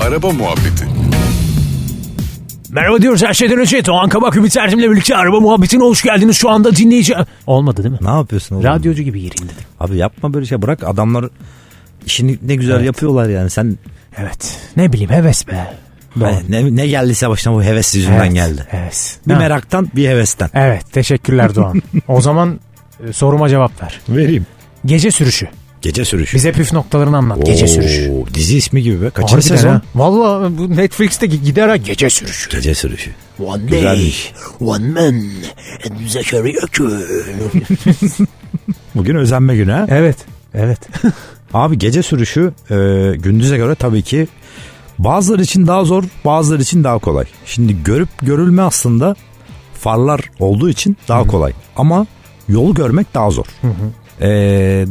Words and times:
Araba 0.00 0.30
muhabbeti. 0.30 0.84
Merhaba 2.70 3.02
diyoruz 3.02 3.22
her 3.22 3.34
şeyden 3.34 3.58
önce 3.58 3.84
Doğan 3.84 4.08
Kabak 4.08 4.36
Ümit 4.36 4.56
Erdem'le 4.56 4.90
birlikte 4.90 5.16
araba 5.16 5.40
muhabbetine 5.40 5.82
hoş 5.84 6.02
geldiniz. 6.02 6.36
Şu 6.36 6.50
anda 6.50 6.76
dinleyici... 6.76 7.14
Olmadı 7.46 7.82
değil 7.84 7.92
mi? 7.92 7.98
Ne 8.00 8.10
yapıyorsun 8.10 8.54
oğlum? 8.56 8.64
Radyocu 8.64 9.02
gibi 9.02 9.20
gireyim 9.20 9.44
dedim. 9.54 9.64
Abi 9.80 9.96
yapma 9.96 10.34
böyle 10.34 10.46
şey 10.46 10.62
bırak 10.62 10.84
adamlar 10.84 11.24
işini 12.06 12.38
ne 12.42 12.54
güzel 12.54 12.74
Evet. 12.74 12.86
yapıyorlar 12.86 13.28
yani 13.28 13.50
sen 13.50 13.78
Evet. 14.16 14.58
Ne 14.76 14.92
bileyim 14.92 15.10
heves 15.10 15.48
be. 15.48 15.66
Ay, 16.24 16.34
ne, 16.48 16.76
ne 16.76 16.86
geldiyse 16.86 17.28
başına 17.28 17.54
bu 17.54 17.62
heves 17.62 17.94
yüzünden 17.94 18.18
Evet, 18.24 18.32
geldi. 18.34 18.66
Evet. 18.72 19.18
Bir 19.28 19.32
Ha. 19.32 19.38
meraktan 19.38 19.88
bir 19.96 20.08
hevesten. 20.08 20.50
Evet 20.54 20.92
teşekkürler 20.92 21.54
Doğan. 21.54 21.82
o 22.08 22.20
zaman 22.20 22.60
e, 23.08 23.12
soruma 23.12 23.48
cevap 23.48 23.82
ver. 23.82 24.00
Vereyim. 24.08 24.46
Gece 24.86 25.10
sürüşü. 25.10 25.48
Gece 25.84 26.04
sürüşü. 26.04 26.36
Bize 26.36 26.52
püf 26.52 26.72
noktalarını 26.72 27.16
anlat. 27.16 27.46
Gece 27.46 27.64
Oo, 27.64 27.68
sürüşü. 27.68 28.12
Dizi 28.34 28.56
ismi 28.56 28.82
gibi 28.82 29.02
be. 29.02 29.10
Kaçıncı 29.10 29.34
Harbiden 29.34 29.56
sezon? 29.56 29.68
ha. 29.68 29.82
Valla 29.94 30.50
bu 30.58 30.76
Netflix'te 30.76 31.26
gider 31.26 31.68
ha 31.68 31.76
gece 31.76 32.10
sürüşü. 32.10 32.50
Gece 32.50 32.74
sürüşü. 32.74 33.10
One 33.38 33.62
Güzelmiş. 33.64 34.32
one 34.60 34.88
man 34.88 35.04
and 35.04 36.08
Zekeriya 36.08 36.60
Bugün 38.94 39.14
özenme 39.14 39.56
günü 39.56 39.72
ha. 39.72 39.86
Evet. 39.90 40.16
Evet. 40.54 40.78
Abi 41.54 41.78
gece 41.78 42.02
sürüşü 42.02 42.52
e, 42.70 42.74
gündüze 43.16 43.56
göre 43.56 43.74
tabii 43.74 44.02
ki 44.02 44.26
bazıları 44.98 45.42
için 45.42 45.66
daha 45.66 45.84
zor 45.84 46.04
bazıları 46.24 46.62
için 46.62 46.84
daha 46.84 46.98
kolay. 46.98 47.24
Şimdi 47.46 47.82
görüp 47.82 48.08
görülme 48.22 48.62
aslında 48.62 49.16
farlar 49.74 50.20
olduğu 50.38 50.68
için 50.70 50.96
daha 51.08 51.24
kolay. 51.26 51.52
Ama 51.76 52.06
yolu 52.48 52.74
görmek 52.74 53.14
daha 53.14 53.30
zor. 53.30 53.46
E, 54.20 54.28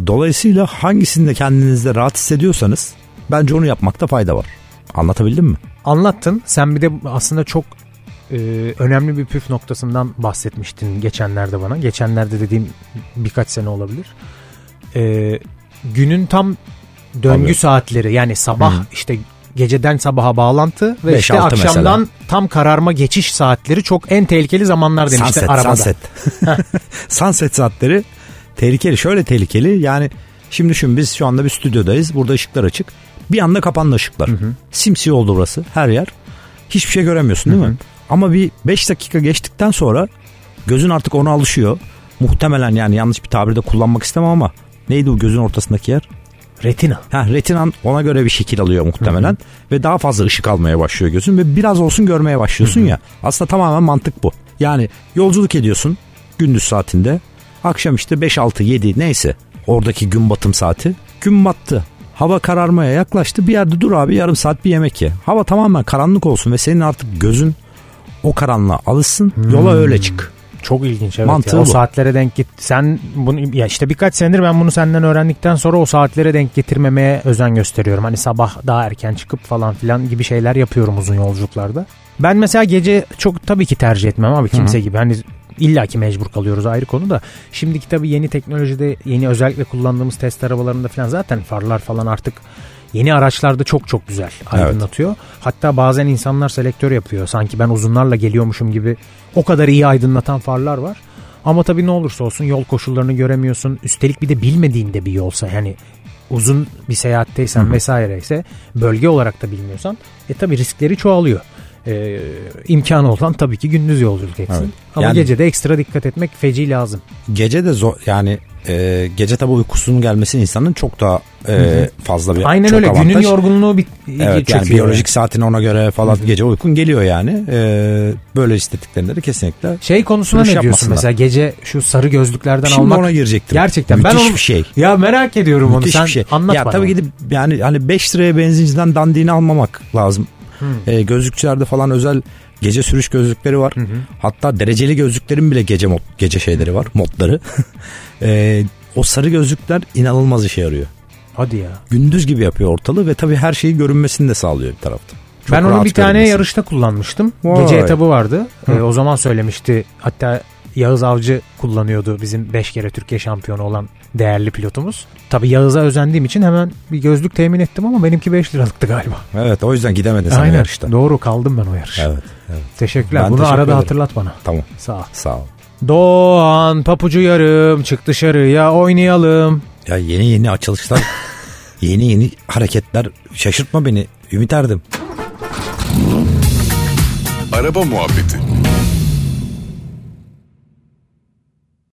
dolayısıyla 0.07 0.65
hangisinde 0.65 1.33
kendinizde 1.33 1.95
rahat 1.95 2.15
hissediyorsanız 2.15 2.93
bence 3.31 3.55
onu 3.55 3.65
yapmakta 3.65 4.07
fayda 4.07 4.35
var. 4.35 4.45
Anlatabildim 4.93 5.45
mi? 5.45 5.57
Anlattın. 5.85 6.41
Sen 6.45 6.75
bir 6.75 6.81
de 6.81 6.89
aslında 7.05 7.43
çok 7.43 7.65
e, 8.31 8.37
önemli 8.79 9.17
bir 9.17 9.25
püf 9.25 9.49
noktasından 9.49 10.13
bahsetmiştin 10.17 11.01
geçenlerde 11.01 11.61
bana. 11.61 11.77
Geçenlerde 11.77 12.39
dediğim 12.39 12.69
birkaç 13.15 13.49
sene 13.49 13.69
olabilir. 13.69 14.05
E, 14.95 15.39
günün 15.95 16.25
tam 16.25 16.57
döngü 17.23 17.43
Tabii. 17.43 17.55
saatleri 17.55 18.13
yani 18.13 18.35
sabah 18.35 18.73
işte 18.91 19.17
geceden 19.55 19.97
sabaha 19.97 20.37
bağlantı 20.37 20.97
ve 21.03 21.13
Beş, 21.13 21.19
işte 21.19 21.41
akşamdan 21.41 21.99
mesela. 21.99 22.27
tam 22.27 22.47
kararma 22.47 22.91
geçiş 22.91 23.35
saatleri 23.35 23.83
çok 23.83 24.11
en 24.11 24.25
tehlikeli 24.25 24.65
zamanlar 24.65 25.11
demişti 25.11 25.33
sunset, 25.33 25.49
arabada. 25.49 25.75
sunset. 25.75 25.97
sunset 27.09 27.55
saatleri 27.55 28.03
tehlikeli. 28.55 28.97
Şöyle 28.97 29.23
tehlikeli 29.23 29.79
yani 29.79 30.09
şimdi 30.51 30.69
düşün 30.69 30.97
biz 30.97 31.11
şu 31.13 31.25
anda 31.27 31.45
bir 31.45 31.49
stüdyodayız. 31.49 32.15
Burada 32.15 32.33
ışıklar 32.33 32.63
açık. 32.63 32.87
Bir 33.31 33.39
anda 33.39 33.61
kapandı 33.61 33.95
ışıklar. 33.95 34.29
Simsiyah 34.71 35.17
oldu 35.17 35.35
burası 35.35 35.65
her 35.73 35.87
yer. 35.87 36.07
Hiçbir 36.69 36.91
şey 36.91 37.03
göremiyorsun 37.03 37.53
değil 37.53 37.63
mi? 37.63 37.75
Ama 38.09 38.33
bir 38.33 38.51
5 38.65 38.89
dakika 38.89 39.19
geçtikten 39.19 39.71
sonra 39.71 40.07
gözün 40.67 40.89
artık 40.89 41.15
ona 41.15 41.29
alışıyor. 41.29 41.79
Muhtemelen 42.19 42.69
yani 42.69 42.95
yanlış 42.95 43.23
bir 43.23 43.29
tabirde 43.29 43.61
kullanmak 43.61 44.03
istemem 44.03 44.29
ama 44.29 44.51
neydi 44.89 45.09
o 45.09 45.17
gözün 45.17 45.37
ortasındaki 45.37 45.91
yer? 45.91 46.09
Retina. 46.63 47.01
Ha, 47.11 47.27
retinan 47.29 47.73
ona 47.83 48.01
göre 48.01 48.25
bir 48.25 48.29
şekil 48.29 48.61
alıyor 48.61 48.85
muhtemelen 48.85 49.37
ve 49.71 49.83
daha 49.83 49.97
fazla 49.97 50.25
ışık 50.25 50.47
almaya 50.47 50.79
başlıyor 50.79 51.11
gözün 51.11 51.37
ve 51.37 51.55
biraz 51.55 51.79
olsun 51.79 52.05
görmeye 52.05 52.39
başlıyorsun 52.39 52.81
ya. 52.81 52.99
Aslında 53.23 53.49
tamamen 53.49 53.83
mantık 53.83 54.23
bu. 54.23 54.31
Yani 54.59 54.89
yolculuk 55.15 55.55
ediyorsun 55.55 55.97
gündüz 56.37 56.63
saatinde. 56.63 57.19
Akşam 57.63 57.95
işte 57.95 58.21
5 58.21 58.37
6 58.37 58.63
7 58.63 58.99
neyse 58.99 59.35
oradaki 59.67 60.09
gün 60.09 60.29
batım 60.29 60.53
saati. 60.53 60.95
Gün 61.21 61.45
battı. 61.45 61.83
Hava 62.15 62.39
kararmaya 62.39 62.91
yaklaştı. 62.91 63.47
Bir 63.47 63.53
yerde 63.53 63.81
dur 63.81 63.91
abi 63.91 64.15
yarım 64.15 64.35
saat 64.35 64.65
bir 64.65 64.69
yemek 64.69 65.01
ye. 65.01 65.11
Hava 65.25 65.43
tamamen 65.43 65.83
karanlık 65.83 66.25
olsun 66.25 66.51
ve 66.51 66.57
senin 66.57 66.79
artık 66.79 67.21
gözün 67.21 67.55
o 68.23 68.33
karanlığa 68.33 68.79
alışsın. 68.85 69.33
Yola 69.51 69.73
öyle 69.73 70.01
çık. 70.01 70.33
Çok 70.61 70.85
ilginç 70.85 71.19
evet. 71.19 71.27
Mantığı 71.27 71.55
ya. 71.55 71.61
O 71.61 71.65
bu. 71.65 71.69
saatlere 71.69 72.13
denk 72.13 72.35
git. 72.35 72.47
Sen 72.57 72.99
bunu 73.15 73.55
ya 73.55 73.65
işte 73.65 73.89
birkaç 73.89 74.15
senedir 74.15 74.43
ben 74.43 74.61
bunu 74.61 74.71
senden 74.71 75.03
öğrendikten 75.03 75.55
sonra 75.55 75.77
o 75.77 75.85
saatlere 75.85 76.33
denk 76.33 76.55
getirmemeye 76.55 77.21
özen 77.25 77.55
gösteriyorum. 77.55 78.03
Hani 78.03 78.17
sabah 78.17 78.67
daha 78.67 78.83
erken 78.83 79.13
çıkıp 79.13 79.43
falan 79.43 79.73
filan 79.73 80.09
gibi 80.09 80.23
şeyler 80.23 80.55
yapıyorum 80.55 80.97
uzun 80.97 81.15
yolculuklarda. 81.15 81.85
Ben 82.19 82.37
mesela 82.37 82.63
gece 82.63 83.05
çok 83.17 83.47
tabii 83.47 83.65
ki 83.65 83.75
tercih 83.75 84.09
etmem 84.09 84.33
abi 84.33 84.49
kimse 84.49 84.79
gibi. 84.79 84.97
Hani 84.97 85.15
illaki 85.59 85.97
mecbur 85.97 86.25
kalıyoruz 86.25 86.65
ayrı 86.65 86.85
konu 86.85 87.09
da. 87.09 87.21
Şimdiki 87.51 87.89
tabii 87.89 88.09
yeni 88.09 88.27
teknolojide 88.27 88.95
yeni 89.05 89.27
özellikle 89.27 89.63
kullandığımız 89.63 90.17
test 90.17 90.43
arabalarında 90.43 90.87
falan 90.87 91.09
zaten 91.09 91.41
farlar 91.41 91.79
falan 91.79 92.07
artık 92.07 92.33
yeni 92.93 93.13
araçlarda 93.13 93.63
çok 93.63 93.87
çok 93.87 94.07
güzel 94.07 94.31
aydınlatıyor. 94.45 95.15
Hatta 95.39 95.77
bazen 95.77 96.07
insanlar 96.07 96.49
selektör 96.49 96.91
yapıyor. 96.91 97.27
Sanki 97.27 97.59
ben 97.59 97.69
uzunlarla 97.69 98.15
geliyormuşum 98.15 98.71
gibi 98.71 98.97
o 99.35 99.43
kadar 99.43 99.67
iyi 99.67 99.87
aydınlatan 99.87 100.39
farlar 100.39 100.77
var. 100.77 100.97
Ama 101.45 101.63
tabii 101.63 101.85
ne 101.85 101.91
olursa 101.91 102.23
olsun 102.23 102.45
yol 102.45 102.63
koşullarını 102.63 103.13
göremiyorsun. 103.13 103.79
Üstelik 103.83 104.21
bir 104.21 104.29
de 104.29 104.41
bilmediğinde 104.41 105.05
bir 105.05 105.11
yolsa 105.11 105.47
yani 105.47 105.75
uzun 106.29 106.67
bir 106.89 106.95
seyahatteysen 106.95 107.71
vesaire 107.71 108.17
ise 108.17 108.43
bölge 108.75 109.09
olarak 109.09 109.41
da 109.41 109.51
bilmiyorsan 109.51 109.97
e 110.29 110.33
tabii 110.33 110.57
riskleri 110.57 110.97
çoğalıyor. 110.97 111.41
Ee, 111.87 112.19
imkanı 112.67 113.11
olan 113.11 113.33
tabii 113.33 113.57
ki 113.57 113.69
gündüz 113.69 114.01
yolculuk 114.01 114.39
etsin. 114.39 114.53
Evet. 114.59 114.69
Ama 114.95 115.05
Yani- 115.05 115.15
gece 115.15 115.37
de 115.37 115.45
ekstra 115.45 115.77
dikkat 115.77 116.05
etmek 116.05 116.31
feci 116.39 116.69
lazım. 116.69 117.01
Gece 117.33 117.65
de 117.65 117.73
zor 117.73 117.93
yani 118.05 118.37
e, 118.67 119.07
gece 119.17 119.37
tabi 119.37 119.51
uykusunun 119.51 120.01
gelmesi 120.01 120.39
insanın 120.39 120.73
çok 120.73 120.99
daha 120.99 121.19
e, 121.47 121.89
fazla 122.03 122.35
bir 122.35 122.49
Aynen 122.49 122.67
çok 122.67 122.75
öyle. 122.77 122.87
avantaj. 122.89 123.07
Günün 123.07 123.21
yorgunluğu 123.21 123.77
bir 123.77 123.85
Evet 124.19 124.49
yani 124.49 124.69
biyolojik 124.69 125.09
saatine 125.09 125.45
ona 125.45 125.61
göre 125.61 125.91
falan 125.91 126.17
gece 126.25 126.43
uykun 126.43 126.75
geliyor 126.75 127.01
yani. 127.01 127.43
Ee, 127.51 128.11
böyle 128.35 128.55
istediklerinde 128.55 129.15
de 129.15 129.21
kesinlikle. 129.21 129.77
Şey 129.81 130.03
konusuna 130.03 130.43
ne 130.43 130.61
diyorsun 130.61 130.89
mesela 130.89 131.11
gece 131.11 131.53
şu 131.63 131.81
sarı 131.81 132.07
gözlüklerden 132.07 132.67
Şimdi 132.67 132.81
almak 132.81 132.97
ona 132.99 133.11
girecektim. 133.11 133.53
gerçekten 133.55 133.97
Müthiş 133.97 134.13
ben 134.15 134.19
onu 134.25 134.33
bir 134.33 134.39
şey. 134.39 134.63
ya 134.75 134.97
merak 134.97 135.37
ediyorum 135.37 135.69
onu 135.71 135.77
Müthiş 135.77 135.93
sen 135.93 136.05
bir 136.05 136.11
şey. 136.11 136.23
anlat 136.31 136.55
ya 136.55 136.65
bana. 136.65 136.71
tabii 136.71 136.81
onu. 136.81 136.87
gidip 136.87 137.05
yani 137.31 137.61
hani 137.63 137.87
5 137.87 138.15
liraya 138.15 138.37
benzinciden 138.37 138.95
dandini 138.95 139.31
almamak 139.31 139.81
lazım. 139.95 140.27
Ee, 140.87 141.01
gözlükçülerde 141.01 141.65
falan 141.65 141.91
özel 141.91 142.21
gece 142.61 142.83
sürüş 142.83 143.07
gözlükleri 143.07 143.59
var. 143.59 143.73
Hatta 144.19 144.59
dereceli 144.59 144.95
gözlüklerin 144.95 145.51
bile 145.51 145.61
gece 145.61 145.87
mod, 145.87 145.99
gece 146.17 146.39
şeyleri 146.39 146.75
var, 146.75 146.87
modları. 146.93 147.39
Ee, 148.21 148.63
o 148.95 149.03
sarı 149.03 149.29
gözlükler 149.29 149.81
inanılmaz 149.95 150.45
işe 150.45 150.61
yarıyor. 150.61 150.85
Hadi 151.35 151.55
ya. 151.57 151.69
Gündüz 151.89 152.27
gibi 152.27 152.43
yapıyor 152.43 152.69
ortalığı 152.69 153.07
ve 153.07 153.13
tabii 153.13 153.35
her 153.35 153.53
şeyi 153.53 153.77
görünmesini 153.77 154.29
de 154.29 154.33
sağlıyor 154.33 154.71
bir 154.73 154.77
taraftan. 154.77 155.17
Çok 155.45 155.57
ben 155.57 155.63
onu 155.63 155.85
bir 155.85 155.93
tane 155.93 156.11
görünmesi. 156.11 156.31
yarışta 156.31 156.61
kullanmıştım. 156.61 157.33
Vay. 157.43 157.63
Gece 157.63 157.75
etabı 157.75 158.09
vardı. 158.09 158.47
Ee, 158.67 158.71
o 158.71 158.91
zaman 158.91 159.15
söylemişti. 159.15 159.85
Hatta 159.99 160.41
Yağız 160.75 161.03
Avcı 161.03 161.41
kullanıyordu 161.61 162.17
bizim 162.21 162.53
5 162.53 162.71
kere 162.71 162.89
Türkiye 162.89 163.19
şampiyonu 163.19 163.63
olan 163.63 163.89
değerli 164.15 164.51
pilotumuz. 164.51 165.05
Tabii 165.29 165.49
Yağız'a 165.49 165.79
özendiğim 165.79 166.25
için 166.25 166.41
hemen 166.41 166.71
bir 166.91 166.97
gözlük 166.97 167.35
temin 167.35 167.59
ettim 167.59 167.85
ama 167.85 168.03
benimki 168.03 168.33
5 168.33 168.55
liralıktı 168.55 168.87
galiba. 168.87 169.15
Evet 169.37 169.63
o 169.63 169.73
yüzden 169.73 169.95
gidemedin 169.95 170.29
sen 170.29 170.39
Aynen. 170.39 170.55
yarışta. 170.55 170.91
Doğru 170.91 171.17
kaldım 171.17 171.57
ben 171.57 171.71
o 171.71 171.75
yarışta. 171.75 172.03
Evet, 172.03 172.23
evet. 172.49 172.61
Teşekkürler. 172.77 173.23
Ben 173.23 173.29
Bunu 173.31 173.37
teşekkür 173.39 173.53
arada 173.53 173.63
ederim. 173.63 173.77
hatırlat 173.79 174.15
bana. 174.15 174.33
Tamam. 174.43 174.61
Sağ 174.77 174.97
ol. 174.97 175.03
Sağ 175.13 175.35
ol. 175.37 175.41
Doğan 175.87 176.83
papucu 176.83 177.19
yarım 177.19 177.83
çık 177.83 178.07
dışarıya 178.07 178.71
oynayalım. 178.73 179.61
Ya 179.87 179.97
yeni 179.97 180.25
yeni 180.25 180.51
açılışlar, 180.51 180.99
yeni 181.81 182.05
yeni 182.05 182.31
hareketler 182.47 183.07
şaşırtma 183.33 183.85
beni. 183.85 184.07
Ümit 184.31 184.53
Erdim. 184.53 184.81
Araba 187.51 187.83
muhabbeti. 187.83 188.37